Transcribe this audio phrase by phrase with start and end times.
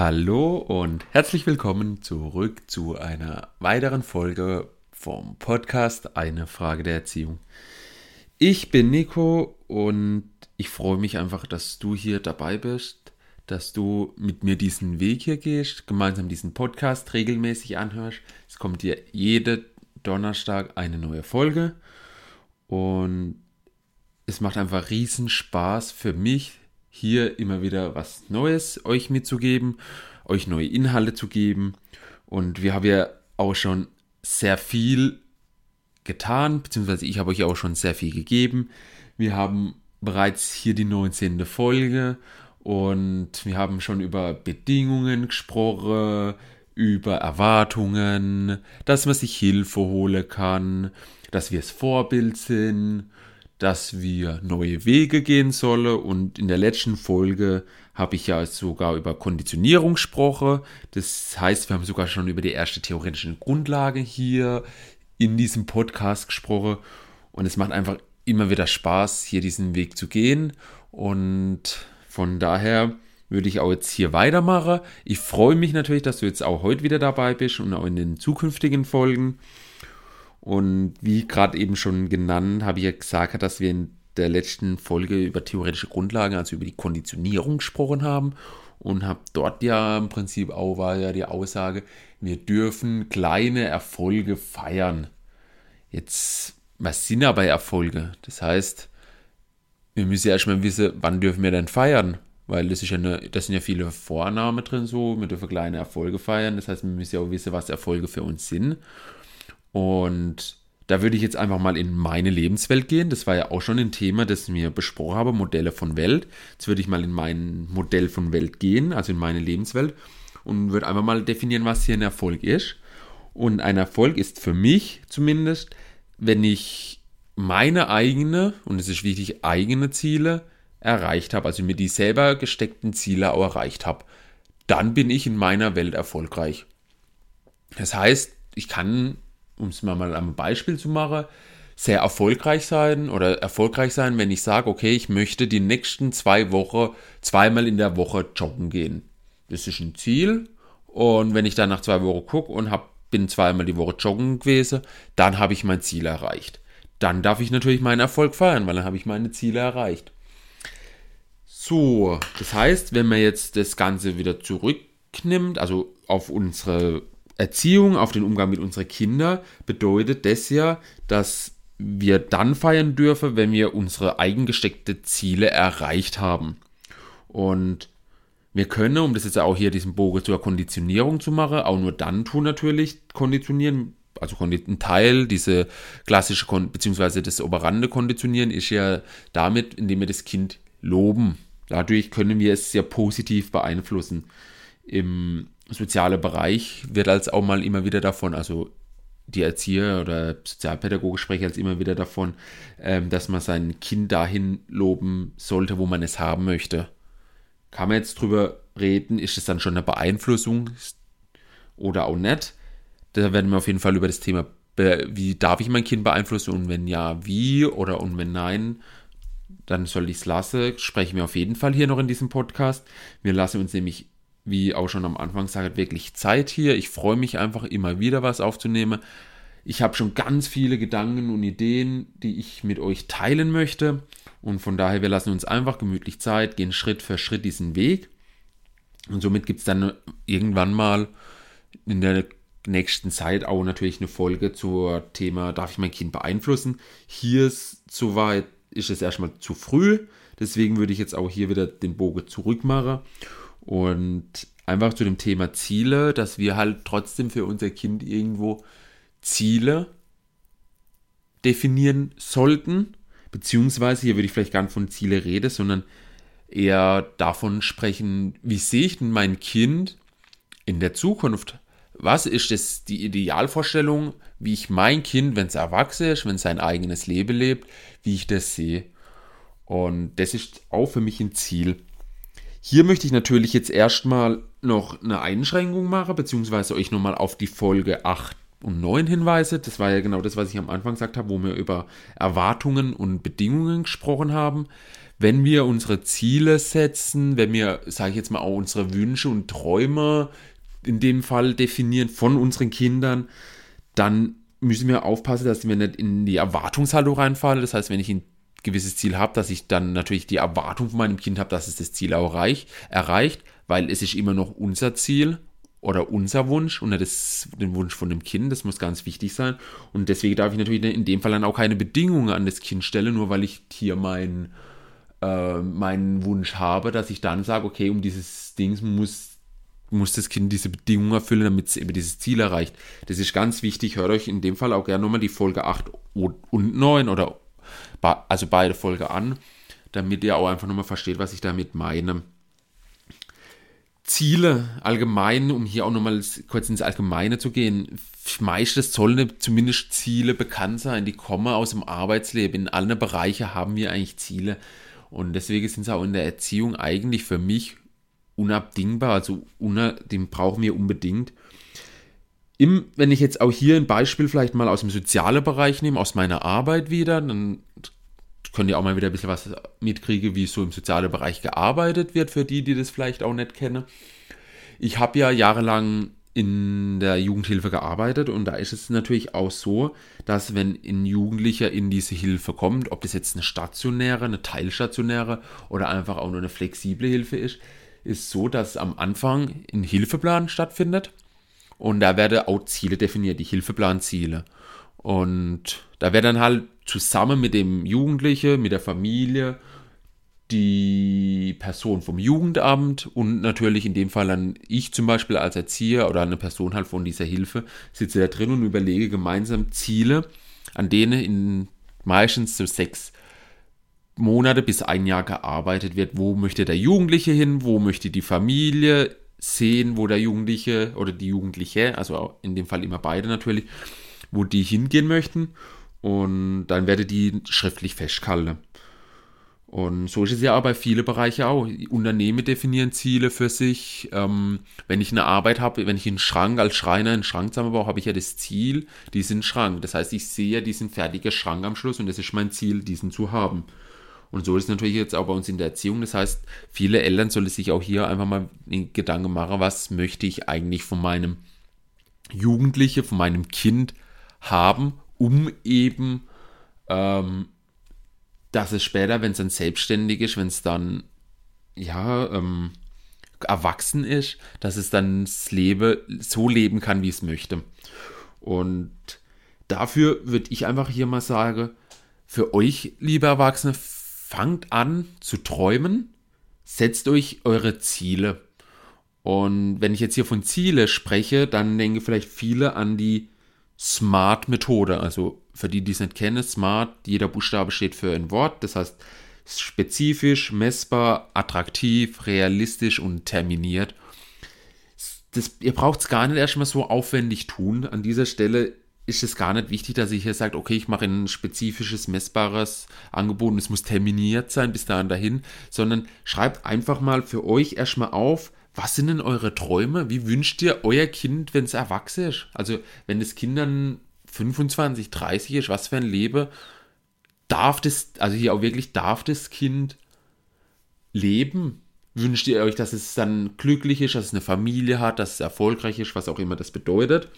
[0.00, 7.40] Hallo und herzlich willkommen zurück zu einer weiteren Folge vom Podcast Eine Frage der Erziehung.
[8.38, 13.12] Ich bin Nico und ich freue mich einfach, dass du hier dabei bist,
[13.46, 18.20] dass du mit mir diesen Weg hier gehst, gemeinsam diesen Podcast regelmäßig anhörst.
[18.48, 19.64] Es kommt dir jede
[20.04, 21.74] Donnerstag eine neue Folge
[22.68, 23.42] und
[24.26, 26.52] es macht einfach riesen Spaß für mich,
[26.98, 29.78] hier immer wieder was Neues euch mitzugeben,
[30.24, 31.74] euch neue Inhalte zu geben.
[32.26, 33.86] Und wir haben ja auch schon
[34.22, 35.20] sehr viel
[36.04, 38.70] getan, beziehungsweise ich habe euch auch schon sehr viel gegeben.
[39.16, 41.44] Wir haben bereits hier die 19.
[41.46, 42.16] Folge
[42.60, 46.34] und wir haben schon über Bedingungen gesprochen,
[46.74, 50.90] über Erwartungen, dass man sich Hilfe holen kann,
[51.30, 53.10] dass wir das Vorbild sind
[53.58, 55.98] dass wir neue Wege gehen sollen.
[55.98, 60.60] Und in der letzten Folge habe ich ja sogar über Konditionierung gesprochen.
[60.92, 64.62] Das heißt, wir haben sogar schon über die erste theoretische Grundlage hier
[65.18, 66.78] in diesem Podcast gesprochen.
[67.32, 70.52] Und es macht einfach immer wieder Spaß, hier diesen Weg zu gehen.
[70.92, 72.96] Und von daher
[73.28, 74.80] würde ich auch jetzt hier weitermachen.
[75.04, 77.96] Ich freue mich natürlich, dass du jetzt auch heute wieder dabei bist und auch in
[77.96, 79.38] den zukünftigen Folgen.
[80.48, 84.78] Und wie gerade eben schon genannt, habe ich ja gesagt, dass wir in der letzten
[84.78, 88.32] Folge über theoretische Grundlagen, also über die Konditionierung gesprochen haben.
[88.78, 91.82] Und habe dort ja im Prinzip auch war ja die Aussage,
[92.22, 95.08] wir dürfen kleine Erfolge feiern.
[95.90, 98.12] Jetzt, was sind aber Erfolge?
[98.22, 98.88] Das heißt,
[99.96, 102.16] wir müssen ja erstmal wissen, wann dürfen wir denn feiern?
[102.46, 105.76] Weil das ist ja eine, das sind ja viele Vornamen drin so, wir dürfen kleine
[105.76, 106.56] Erfolge feiern.
[106.56, 108.78] Das heißt, wir müssen ja auch wissen, was Erfolge für uns sind.
[109.72, 113.10] Und da würde ich jetzt einfach mal in meine Lebenswelt gehen.
[113.10, 116.26] Das war ja auch schon ein Thema, das wir besprochen haben, Modelle von Welt.
[116.52, 119.94] Jetzt würde ich mal in mein Modell von Welt gehen, also in meine Lebenswelt
[120.44, 122.76] und würde einfach mal definieren, was hier ein Erfolg ist.
[123.34, 125.70] Und ein Erfolg ist für mich zumindest,
[126.16, 127.00] wenn ich
[127.36, 130.46] meine eigene, und es ist wichtig, eigene Ziele
[130.80, 134.04] erreicht habe, also mir die selber gesteckten Ziele auch erreicht habe,
[134.66, 136.66] dann bin ich in meiner Welt erfolgreich.
[137.76, 139.18] Das heißt, ich kann
[139.58, 141.24] um es mal am Beispiel zu machen,
[141.76, 146.50] sehr erfolgreich sein oder erfolgreich sein, wenn ich sage, okay, ich möchte die nächsten zwei
[146.50, 149.08] Wochen zweimal in der Woche joggen gehen.
[149.48, 150.48] Das ist ein Ziel.
[150.86, 154.40] Und wenn ich dann nach zwei Wochen gucke und hab, bin zweimal die Woche joggen
[154.40, 154.82] gewesen,
[155.14, 156.60] dann habe ich mein Ziel erreicht.
[156.98, 160.10] Dann darf ich natürlich meinen Erfolg feiern, weil dann habe ich meine Ziele erreicht.
[161.46, 167.02] So, das heißt, wenn man jetzt das Ganze wieder zurücknimmt, also auf unsere
[167.38, 173.36] Erziehung, auf den Umgang mit unseren Kindern bedeutet das ja, dass wir dann feiern dürfen,
[173.36, 176.56] wenn wir unsere eigengesteckte Ziele erreicht haben.
[177.28, 177.88] Und
[178.52, 181.92] wir können, um das jetzt auch hier diesen Bogen zur Konditionierung zu machen, auch nur
[181.92, 185.68] dann tun natürlich konditionieren, also ein Teil, diese
[186.06, 191.38] klassische, beziehungsweise das operante Konditionieren ist ja damit, indem wir das Kind loben.
[191.68, 194.24] Dadurch können wir es sehr positiv beeinflussen.
[194.84, 198.70] Im soziale Bereich wird als auch mal immer wieder davon, also
[199.26, 202.34] die Erzieher oder Sozialpädagoge sprechen als immer wieder davon,
[202.80, 206.88] ähm, dass man sein Kind dahin loben sollte, wo man es haben möchte.
[207.70, 210.70] Kann man jetzt drüber reden, ist es dann schon eine Beeinflussung
[211.76, 212.54] oder auch nicht?
[213.12, 214.46] Da werden wir auf jeden Fall über das Thema,
[214.76, 218.80] wie darf ich mein Kind beeinflussen und wenn ja, wie oder und wenn nein,
[219.66, 220.78] dann soll ich es lassen.
[220.78, 222.86] Sprechen wir auf jeden Fall hier noch in diesem Podcast.
[223.22, 224.06] Wir lassen uns nämlich
[224.48, 226.76] wie auch schon am Anfang gesagt, wirklich Zeit hier.
[226.76, 229.00] Ich freue mich einfach immer wieder was aufzunehmen.
[229.64, 234.02] Ich habe schon ganz viele Gedanken und Ideen, die ich mit euch teilen möchte.
[234.40, 238.08] Und von daher, wir lassen uns einfach gemütlich Zeit, gehen Schritt für Schritt diesen Weg.
[239.10, 239.92] Und somit gibt es dann
[240.26, 241.08] irgendwann mal
[241.86, 242.24] in der
[242.66, 246.80] nächsten Zeit auch natürlich eine Folge zum Thema, darf ich mein Kind beeinflussen?
[247.06, 250.06] Hier ist soweit, ist es erstmal zu früh.
[250.38, 253.00] Deswegen würde ich jetzt auch hier wieder den Bogen zurückmachen
[253.68, 258.64] und einfach zu dem Thema Ziele, dass wir halt trotzdem für unser Kind irgendwo
[259.20, 259.88] Ziele
[261.44, 262.96] definieren sollten.
[263.30, 265.84] Beziehungsweise, hier würde ich vielleicht gar nicht von Ziele reden, sondern
[266.48, 269.98] eher davon sprechen, wie sehe ich denn mein Kind
[270.64, 271.58] in der Zukunft?
[271.92, 276.42] Was ist das die Idealvorstellung, wie ich mein Kind, wenn es erwachsen ist, wenn es
[276.42, 277.68] sein eigenes Leben lebt,
[278.02, 278.84] wie ich das sehe?
[279.66, 281.82] Und das ist auch für mich ein Ziel.
[282.60, 287.46] Hier möchte ich natürlich jetzt erstmal noch eine Einschränkung machen, beziehungsweise euch nochmal auf die
[287.46, 289.58] Folge 8 und 9 hinweise.
[289.60, 292.92] Das war ja genau das, was ich am Anfang gesagt habe, wo wir über Erwartungen
[292.92, 294.66] und Bedingungen gesprochen haben.
[295.18, 299.48] wenn wir unsere Ziele setzen, wenn wir, sage ich jetzt mal, auch unsere Wünsche und
[299.48, 300.30] Träume
[300.84, 303.28] in dem Fall definieren von unseren Kindern,
[303.94, 307.60] dann müssen wir aufpassen, dass wir nicht in die Erwartungshaltung reinfallen.
[307.60, 308.22] Das heißt, wenn ich ein
[308.62, 311.76] gewisses Ziel habe, dass ich dann natürlich die Erwartung von meinem Kind habe, dass es
[311.76, 315.38] das Ziel auch erreicht, erreicht weil es ist immer noch unser Ziel
[315.80, 318.50] oder unser Wunsch und nicht das, den Wunsch von dem Kind.
[318.50, 319.56] Das muss ganz wichtig sein.
[319.92, 322.82] Und deswegen darf ich natürlich in dem Fall dann auch keine Bedingungen an das Kind
[322.82, 324.52] stellen, nur weil ich hier meinen
[325.20, 329.36] äh, meinen Wunsch habe, dass ich dann sage, okay, um dieses Ding muss
[329.90, 332.74] muss das Kind diese Bedingungen erfüllen, damit es eben dieses Ziel erreicht.
[333.06, 333.96] Das ist ganz wichtig.
[333.96, 337.40] Hört euch in dem Fall auch gerne nochmal die Folge 8 und 9 oder
[338.00, 339.38] also beide Folge an,
[339.92, 342.22] damit ihr auch einfach nochmal versteht, was ich damit meine.
[344.04, 347.98] Ziele allgemein, um hier auch nochmal kurz ins Allgemeine zu gehen.
[348.40, 352.62] Meistens sollen zumindest Ziele bekannt sein, die kommen aus dem Arbeitsleben.
[352.62, 354.56] In allen Bereichen haben wir eigentlich Ziele.
[355.10, 357.76] Und deswegen sind sie auch in der Erziehung eigentlich für mich
[358.36, 359.12] unabdingbar.
[359.12, 361.32] Also den brauchen wir unbedingt.
[362.58, 366.00] Im, wenn ich jetzt auch hier ein Beispiel vielleicht mal aus dem sozialen Bereich nehme,
[366.00, 367.60] aus meiner Arbeit wieder, dann
[368.52, 372.16] könnt ihr auch mal wieder ein bisschen was mitkriegen, wie so im sozialen Bereich gearbeitet
[372.16, 373.84] wird, für die, die das vielleicht auch nicht kennen.
[374.80, 379.94] Ich habe ja jahrelang in der Jugendhilfe gearbeitet und da ist es natürlich auch so,
[380.24, 385.42] dass wenn ein Jugendlicher in diese Hilfe kommt, ob das jetzt eine stationäre, eine teilstationäre
[385.68, 387.58] oder einfach auch nur eine flexible Hilfe ist,
[388.02, 391.12] ist so, dass am Anfang ein Hilfeplan stattfindet
[391.78, 394.44] und da werden auch Ziele definiert, die Hilfeplanziele.
[394.96, 399.58] Und da wird dann halt zusammen mit dem Jugendlichen, mit der Familie,
[400.50, 406.08] die Person vom Jugendamt und natürlich in dem Fall dann ich zum Beispiel als Erzieher
[406.08, 410.26] oder eine Person halt von dieser Hilfe sitze da drin und überlege gemeinsam Ziele,
[410.74, 411.68] an denen in
[412.04, 413.12] meistens so sechs
[414.16, 416.16] Monate bis ein Jahr gearbeitet wird.
[416.16, 417.62] Wo möchte der Jugendliche hin?
[417.62, 422.84] Wo möchte die Familie sehen, wo der Jugendliche oder die Jugendliche, also in dem Fall
[422.84, 423.64] immer beide natürlich,
[424.30, 425.50] wo die hingehen möchten
[426.00, 428.58] und dann werde die schriftlich festgehalten.
[429.68, 431.68] Und so ist es ja auch bei vielen Bereichen auch.
[431.90, 434.08] Unternehmen definieren Ziele für sich.
[434.12, 437.84] Ähm, wenn ich eine Arbeit habe, wenn ich einen Schrank als Schreiner einen Schrank zusammenbaue,
[437.84, 439.82] habe ich ja das Ziel, diesen Schrank.
[439.82, 442.82] Das heißt, ich sehe ja diesen fertigen Schrank am Schluss und das ist mein Ziel,
[442.82, 443.64] diesen zu haben.
[444.30, 446.00] Und so ist es natürlich jetzt auch bei uns in der Erziehung.
[446.00, 450.48] Das heißt, viele Eltern sollen sich auch hier einfach mal Gedanken machen, was möchte ich
[450.48, 451.38] eigentlich von meinem
[452.32, 453.94] Jugendlichen, von meinem Kind
[454.40, 456.22] haben um eben,
[456.88, 457.48] ähm,
[458.52, 461.04] dass es später, wenn es dann selbstständig ist, wenn es dann,
[461.76, 462.70] ja, ähm,
[463.46, 467.62] erwachsen ist, dass es dann das Leben so leben kann, wie es möchte.
[468.40, 468.90] Und
[469.68, 471.70] dafür würde ich einfach hier mal sagen,
[472.26, 473.74] für euch, liebe Erwachsene,
[474.28, 476.12] fangt an zu träumen,
[476.62, 478.42] setzt euch eure Ziele.
[479.22, 483.30] Und wenn ich jetzt hier von Ziele spreche, dann denken vielleicht viele an die
[483.78, 485.00] SMART-Methode.
[485.00, 488.62] Also für die, die es nicht kennen, SMART, jeder Buchstabe steht für ein Wort.
[488.62, 488.96] Das heißt
[489.46, 493.94] spezifisch, messbar, attraktiv, realistisch und terminiert.
[495.30, 497.86] Das, ihr braucht es gar nicht erstmal so aufwendig tun.
[497.86, 498.74] An dieser Stelle
[499.08, 502.86] ist es gar nicht wichtig, dass ich hier sage, okay, ich mache ein spezifisches, messbares
[503.10, 507.72] Angebot und es muss terminiert sein bis dahin dahin, sondern schreibt einfach mal für euch
[507.72, 510.10] erstmal auf, was sind denn eure Träume?
[510.10, 512.46] Wie wünscht ihr euer Kind, wenn es erwachsen ist?
[512.52, 516.46] Also, wenn das Kind dann 25, 30 ist, was für ein Leben
[517.48, 519.96] darf das, also hier auch wirklich darf das Kind
[521.12, 521.80] leben?
[522.14, 525.40] Wünscht ihr euch, dass es dann glücklich ist, dass es eine Familie hat, dass es
[525.40, 527.28] erfolgreich ist, was auch immer das bedeutet?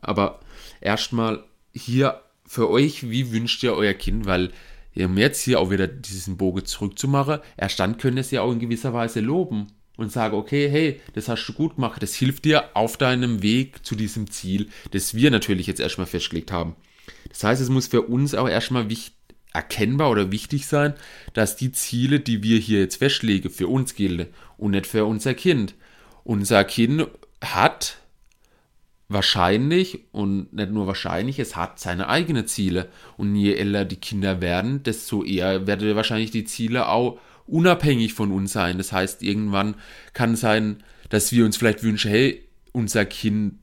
[0.00, 0.40] Aber
[0.80, 4.26] erstmal hier für euch, wie wünscht ihr euer Kind?
[4.26, 4.52] Weil
[4.96, 8.52] um jetzt hier auch wieder diesen Bogen zurückzumachen, erst dann könnt ihr es ja auch
[8.52, 12.44] in gewisser Weise loben und sage, okay, hey, das hast du gut gemacht, das hilft
[12.44, 16.74] dir auf deinem Weg zu diesem Ziel, das wir natürlich jetzt erstmal festgelegt haben.
[17.28, 18.86] Das heißt, es muss für uns auch erstmal
[19.52, 20.94] erkennbar oder wichtig sein,
[21.32, 25.34] dass die Ziele, die wir hier jetzt festlegen, für uns gelten und nicht für unser
[25.34, 25.74] Kind.
[26.24, 27.08] Unser Kind
[27.42, 27.98] hat
[29.08, 32.88] wahrscheinlich und nicht nur wahrscheinlich, es hat seine eigenen Ziele.
[33.16, 38.30] Und je älter die Kinder werden, desto eher werden wahrscheinlich die Ziele auch unabhängig von
[38.30, 38.76] uns sein.
[38.76, 39.76] Das heißt, irgendwann
[40.12, 43.54] kann sein, dass wir uns vielleicht wünschen, hey, unser Kind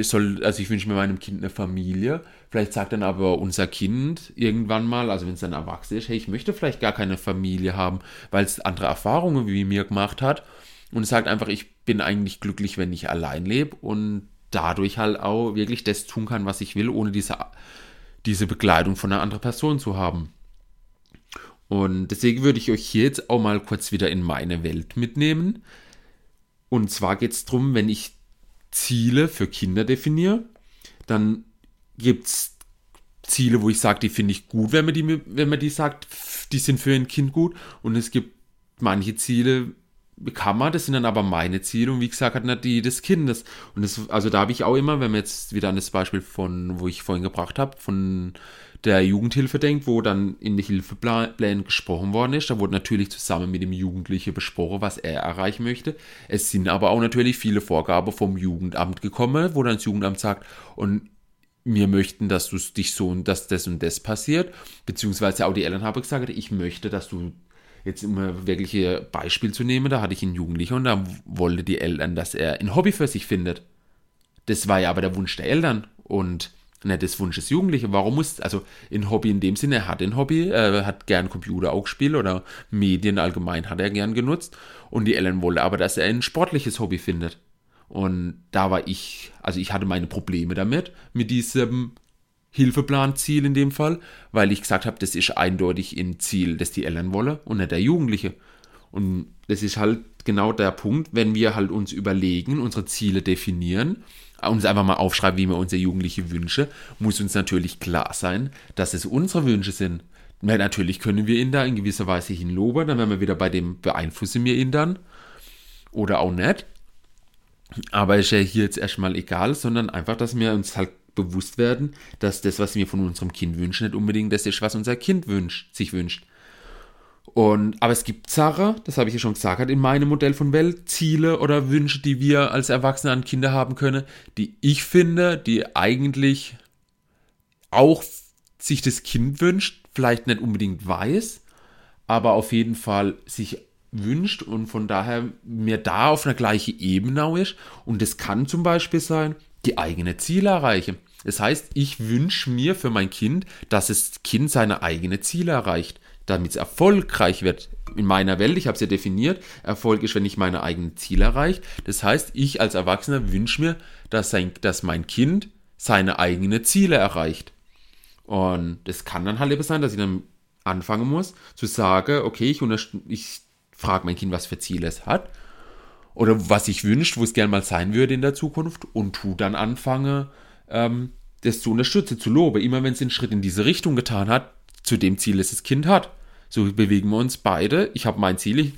[0.00, 2.22] soll, also ich wünsche mir meinem Kind eine Familie.
[2.50, 6.16] Vielleicht sagt dann aber unser Kind irgendwann mal, also wenn es dann erwachsen ist, hey,
[6.16, 7.98] ich möchte vielleicht gar keine Familie haben,
[8.30, 10.44] weil es andere Erfahrungen wie mir gemacht hat.
[10.90, 15.18] Und es sagt einfach, ich bin eigentlich glücklich, wenn ich allein lebe und dadurch halt
[15.18, 17.36] auch wirklich das tun kann, was ich will, ohne diese,
[18.26, 20.30] diese Begleitung von einer anderen Person zu haben.
[21.68, 25.62] Und deswegen würde ich euch hier jetzt auch mal kurz wieder in meine Welt mitnehmen.
[26.68, 28.16] Und zwar geht es darum, wenn ich
[28.70, 30.44] Ziele für Kinder definiere,
[31.06, 31.44] dann
[31.96, 32.56] gibt es
[33.22, 36.06] Ziele, wo ich sage, die finde ich gut, wenn man die, wenn man die sagt,
[36.52, 37.56] die sind für ein Kind gut.
[37.82, 38.34] Und es gibt
[38.80, 39.72] manche Ziele,
[40.32, 43.44] kann man, das sind dann aber meine Ziele und wie gesagt hat die des Kindes.
[43.74, 46.20] Und das, also da habe ich auch immer, wenn man jetzt wieder an das Beispiel
[46.20, 48.34] von, wo ich vorhin gebracht habe, von
[48.84, 52.50] der Jugendhilfe denkt, wo dann in den Hilfeplänen gesprochen worden ist.
[52.50, 55.96] Da wurde natürlich zusammen mit dem Jugendlichen besprochen, was er erreichen möchte.
[56.28, 60.46] Es sind aber auch natürlich viele Vorgaben vom Jugendamt gekommen, wo dann das Jugendamt sagt,
[60.76, 61.08] und
[61.64, 64.52] wir möchten, dass du dich so und dass das und das passiert.
[64.84, 67.32] Beziehungsweise auch die Eltern haben gesagt, ich möchte, dass du
[67.84, 71.80] jetzt immer wirkliche Beispiel zu nehmen, da hatte ich einen Jugendlichen und da wollte die
[71.80, 73.62] Eltern, dass er ein Hobby für sich findet.
[74.46, 76.50] Das war ja aber der Wunsch der Eltern und
[76.84, 77.92] nicht des Wunsches Jugendliche.
[77.92, 78.62] Warum muss, also
[78.92, 82.14] ein Hobby in dem Sinne, er hat ein Hobby, er hat gern Computer auch gespielt
[82.14, 84.56] oder Medien allgemein hat er gern genutzt
[84.90, 87.38] und die Eltern wollten aber, dass er ein sportliches Hobby findet.
[87.88, 91.92] Und da war ich, also ich hatte meine Probleme damit, mit diesem
[92.56, 93.98] Hilfeplanziel in dem Fall,
[94.30, 97.72] weil ich gesagt habe, das ist eindeutig ein Ziel, das die Eltern wollen und nicht
[97.72, 98.34] der Jugendliche.
[98.92, 104.04] Und das ist halt genau der Punkt, wenn wir halt uns überlegen, unsere Ziele definieren,
[104.40, 106.68] uns einfach mal aufschreiben, wie wir unsere Jugendliche wünsche,
[107.00, 110.04] muss uns natürlich klar sein, dass es unsere Wünsche sind.
[110.40, 113.48] Weil natürlich können wir ihn da in gewisser Weise hinloben, dann wären wir wieder bei
[113.48, 115.00] dem beeinflussen wir ihn dann
[115.90, 116.66] oder auch nicht.
[117.90, 121.94] Aber ist ja hier jetzt erstmal egal, sondern einfach, dass wir uns halt bewusst werden,
[122.18, 125.26] dass das, was wir von unserem Kind wünschen, nicht unbedingt das ist, was unser Kind
[125.28, 126.26] wünscht, sich wünscht.
[127.34, 130.52] Und, aber es gibt Sachen, das habe ich ja schon gesagt, in meinem Modell von
[130.52, 134.04] Welt, Ziele oder Wünsche, die wir als Erwachsene an Kinder haben können,
[134.38, 136.56] die ich finde, die eigentlich
[137.70, 138.04] auch
[138.58, 141.40] sich das Kind wünscht, vielleicht nicht unbedingt weiß,
[142.06, 143.58] aber auf jeden Fall sich
[143.90, 147.56] wünscht und von daher mir da auf einer gleichen Ebene ist.
[147.84, 150.98] Und das kann zum Beispiel sein, die eigene Ziele erreichen.
[151.24, 156.00] Das heißt, ich wünsche mir für mein Kind, dass das Kind seine eigene Ziele erreicht,
[156.26, 157.68] damit es erfolgreich wird.
[157.96, 161.24] In meiner Welt, ich habe es ja definiert, Erfolg ist, wenn ich meine eigenen Ziele
[161.24, 161.62] erreiche.
[161.84, 163.76] Das heißt, ich als Erwachsener wünsche mir,
[164.10, 167.52] dass, sein, dass mein Kind seine eigenen Ziele erreicht.
[168.24, 170.22] Und das kann dann halt eben sein, dass ich dann
[170.64, 172.62] anfangen muss, zu sagen, okay, ich,
[173.06, 173.40] ich
[173.70, 175.28] frage mein Kind, was für Ziele es hat
[176.14, 179.34] oder was ich wünscht, wo es gerne mal sein würde in der Zukunft und tu
[179.34, 180.30] dann anfange,
[180.68, 182.60] ähm, das zu unterstützen, zu loben.
[182.60, 185.62] Immer wenn es einen Schritt in diese Richtung getan hat, zu dem Ziel, das das
[185.62, 186.10] Kind hat.
[186.48, 187.90] So bewegen wir uns beide.
[187.94, 188.72] Ich habe mein Ziel, ich,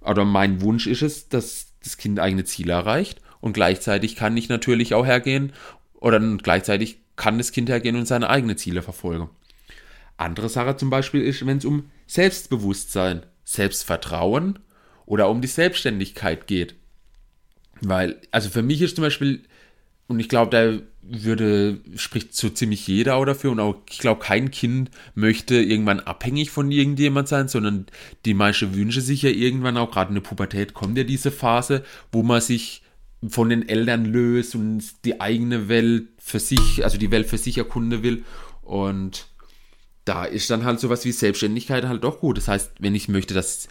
[0.00, 4.48] oder mein Wunsch ist es, dass das Kind eigene Ziele erreicht und gleichzeitig kann ich
[4.48, 5.52] natürlich auch hergehen
[5.94, 9.30] oder gleichzeitig kann das Kind hergehen und seine eigenen Ziele verfolgen.
[10.16, 14.58] Andere Sache zum Beispiel ist, wenn es um Selbstbewusstsein, Selbstvertrauen
[15.06, 16.74] oder um die Selbstständigkeit geht.
[17.80, 19.44] Weil, also für mich ist zum Beispiel,
[20.08, 24.22] und ich glaube, da würde, spricht so ziemlich jeder auch dafür und auch, ich glaube,
[24.22, 27.86] kein Kind möchte irgendwann abhängig von irgendjemand sein, sondern
[28.24, 31.84] die meisten wünschen sich ja irgendwann auch, gerade in der Pubertät kommt ja diese Phase,
[32.10, 32.82] wo man sich
[33.28, 37.58] von den Eltern löst und die eigene Welt für sich, also die Welt für sich
[37.58, 38.24] erkunden will
[38.62, 39.26] und
[40.04, 42.38] da ist dann halt sowas wie Selbstständigkeit halt doch gut.
[42.38, 43.68] Das heißt, wenn ich möchte, dass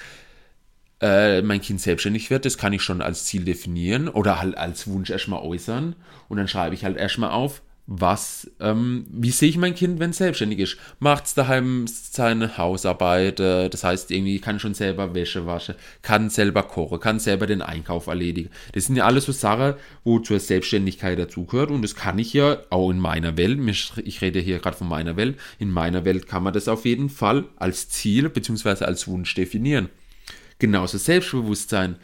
[1.01, 4.88] äh, mein Kind selbstständig wird, das kann ich schon als Ziel definieren oder halt als
[4.88, 5.96] Wunsch erstmal äußern.
[6.27, 10.10] Und dann schreibe ich halt erstmal auf, was, ähm, wie sehe ich mein Kind, wenn
[10.10, 10.77] es selbstständig ist?
[11.00, 16.30] Macht es daheim seine Hausarbeit, äh, das heißt, irgendwie kann schon selber Wäsche waschen, kann
[16.30, 18.50] selber kochen, kann selber den Einkauf erledigen.
[18.74, 22.58] Das sind ja alles so Sachen, wo zur Selbstständigkeit dazugehört und das kann ich ja
[22.70, 23.58] auch in meiner Welt,
[24.04, 27.10] ich rede hier gerade von meiner Welt, in meiner Welt kann man das auf jeden
[27.10, 28.84] Fall als Ziel bzw.
[28.84, 29.88] als Wunsch definieren
[30.60, 31.98] genauso Selbstbewusstsein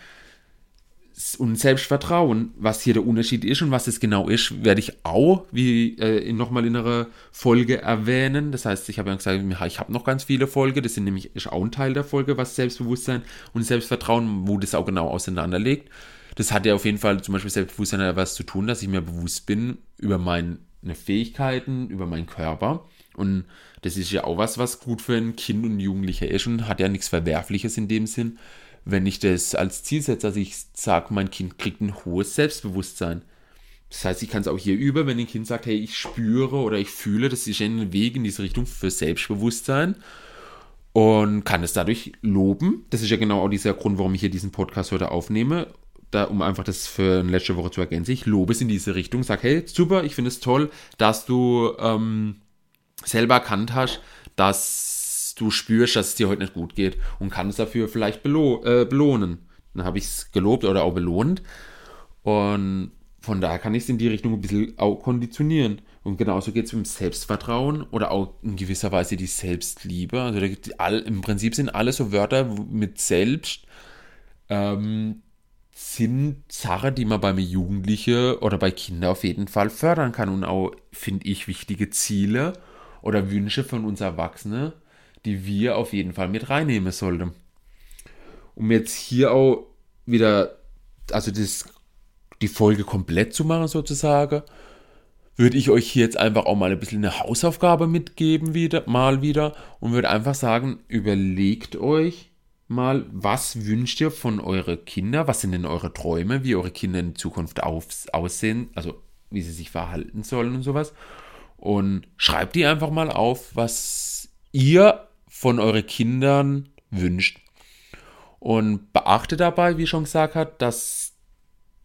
[1.38, 5.46] und Selbstvertrauen, was hier der Unterschied ist und was es genau ist, werde ich auch
[5.52, 8.52] wie äh, nochmal in einer Folge erwähnen.
[8.52, 11.36] Das heißt, ich habe ja gesagt, ich habe noch ganz viele Folgen, das sind nämlich
[11.36, 13.22] ist auch ein Teil der Folge, was Selbstbewusstsein
[13.54, 15.90] und Selbstvertrauen, wo das auch genau auseinanderlegt.
[16.36, 19.02] Das hat ja auf jeden Fall zum Beispiel Selbstbewusstsein was zu tun, dass ich mir
[19.02, 20.58] bewusst bin über meine
[20.94, 22.86] Fähigkeiten, über meinen Körper.
[23.16, 23.46] Und
[23.82, 26.80] das ist ja auch was, was gut für ein Kind und Jugendlicher ist und hat
[26.80, 28.38] ja nichts Verwerfliches in dem Sinn,
[28.86, 30.28] wenn ich das als Ziel setze.
[30.28, 33.24] Also ich sage, mein Kind kriegt ein hohes Selbstbewusstsein.
[33.90, 36.56] Das heißt, ich kann es auch hier über, wenn ein Kind sagt, hey, ich spüre
[36.56, 39.96] oder ich fühle, das ist ein Weg in diese Richtung für Selbstbewusstsein
[40.94, 42.86] und kann es dadurch loben.
[42.90, 45.68] Das ist ja genau auch dieser Grund, warum ich hier diesen Podcast heute aufnehme.
[46.12, 48.12] Da, um einfach das für letzte Woche zu ergänzen.
[48.12, 51.74] Ich lobe es in diese Richtung, sage, hey, super, ich finde es toll, dass du
[51.80, 52.36] ähm,
[53.06, 54.02] selber erkannt hast,
[54.36, 58.64] dass du spürst, dass es dir heute nicht gut geht und kannst dafür vielleicht belo
[58.66, 59.40] äh, belohnen.
[59.74, 61.42] Dann habe ich es gelobt oder auch belohnt.
[62.22, 65.82] Und von daher kann ich es in die Richtung ein bisschen auch konditionieren.
[66.04, 70.22] Und genauso geht es mit dem Selbstvertrauen oder auch in gewisser Weise die Selbstliebe.
[70.22, 70.40] Also
[70.78, 73.66] all, im Prinzip sind alle so Wörter mit selbst
[74.50, 75.22] ähm,
[75.72, 80.44] sind Sachen, die man bei Jugendlichen oder bei Kindern auf jeden Fall fördern kann und
[80.44, 82.54] auch, finde ich, wichtige Ziele
[83.04, 84.74] oder Wünsche von uns Erwachsenen,
[85.26, 87.32] die wir auf jeden Fall mit reinnehmen sollten.
[88.56, 89.68] Um jetzt hier auch
[90.06, 90.58] wieder,
[91.12, 91.66] also das,
[92.42, 94.42] die Folge komplett zu machen sozusagen,
[95.36, 99.22] würde ich euch hier jetzt einfach auch mal ein bisschen eine Hausaufgabe mitgeben, wieder, mal
[99.22, 102.30] wieder, und würde einfach sagen, überlegt euch,
[102.68, 105.28] mal, was wünscht ihr von euren Kindern?
[105.28, 109.52] Was sind denn eure Träume, wie eure Kinder in Zukunft auf, aussehen, also wie sie
[109.52, 110.94] sich verhalten sollen und sowas.
[111.64, 117.40] Und schreibt die einfach mal auf, was ihr von euren Kindern wünscht.
[118.40, 121.14] Und beachtet dabei, wie schon gesagt hat, dass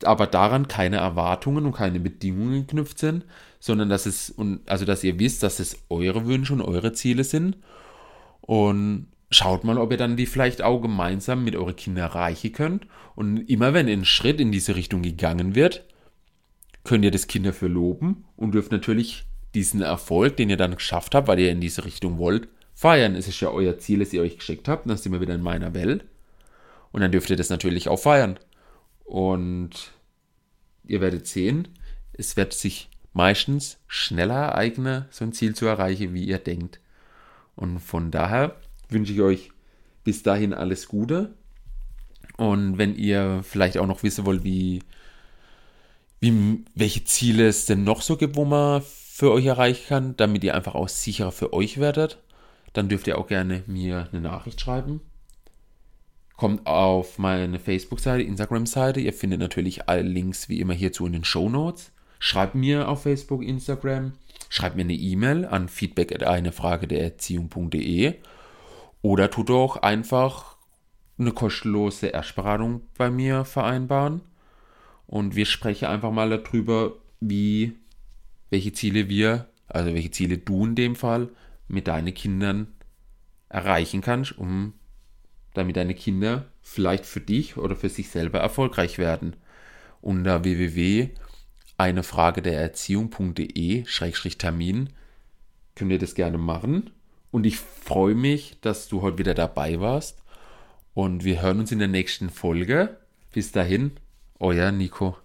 [0.03, 3.25] aber daran keine Erwartungen und keine Bedingungen geknüpft sind,
[3.61, 4.35] sondern dass es,
[4.67, 7.57] also dass ihr wisst, dass es eure Wünsche und eure Ziele sind.
[8.41, 12.89] Und schaut mal, ob ihr dann die vielleicht auch gemeinsam mit euren Kindern erreichen könnt.
[13.15, 15.85] Und immer wenn ein Schritt in diese Richtung gegangen wird,
[16.83, 21.15] könnt ihr das Kind dafür loben und dürft natürlich diesen Erfolg, den ihr dann geschafft
[21.15, 23.15] habt, weil ihr in diese Richtung wollt, feiern.
[23.15, 24.89] Es ist ja euer Ziel, das ihr euch geschickt habt.
[24.89, 26.05] Dann sind wir wieder in meiner Welt.
[26.93, 28.39] Und dann dürft ihr das natürlich auch feiern.
[29.05, 29.93] Und
[30.85, 31.69] ihr werdet sehen,
[32.13, 36.81] es wird sich meistens schneller ereignen, so ein Ziel zu erreichen, wie ihr denkt.
[37.57, 38.57] Und von daher
[38.89, 39.51] wünsche ich euch
[40.05, 41.35] bis dahin alles Gute.
[42.37, 44.83] Und wenn ihr vielleicht auch noch wissen wollt, wie,
[46.21, 48.83] wie, welche Ziele es denn noch so gibt, wo man
[49.19, 52.23] für euch erreichen kann, damit ihr einfach auch sicherer für euch werdet,
[52.73, 55.01] dann dürft ihr auch gerne mir eine Nachricht schreiben.
[56.37, 59.01] Kommt auf meine Facebook-Seite, Instagram-Seite.
[59.01, 61.91] Ihr findet natürlich alle Links wie immer hierzu in den Show Notes.
[62.21, 64.13] Schreibt mir auf Facebook, Instagram.
[64.51, 68.15] Schreibt mir eine E-Mail an feedback at eine Frage der Erziehung.de
[69.03, 70.55] oder tut doch einfach
[71.19, 74.21] eine kostenlose Erstberatung bei mir vereinbaren
[75.09, 77.73] und wir sprechen einfach mal darüber, wie,
[78.51, 81.29] welche Ziele wir, also welche Ziele du in dem Fall
[81.69, 82.69] mit deinen Kindern
[83.49, 84.73] erreichen kannst, um
[85.55, 89.37] damit deine Kinder vielleicht für dich oder für sich selber erfolgreich werden.
[90.01, 94.91] Unter www.einefrage der Erziehung.de-termin
[95.75, 96.91] könnt ihr das gerne machen
[97.31, 100.23] und ich freue mich, dass du heute wieder dabei warst.
[100.95, 102.97] Und wir hören uns in der nächsten Folge.
[103.33, 103.93] Bis dahin,
[104.39, 105.17] euer Nico.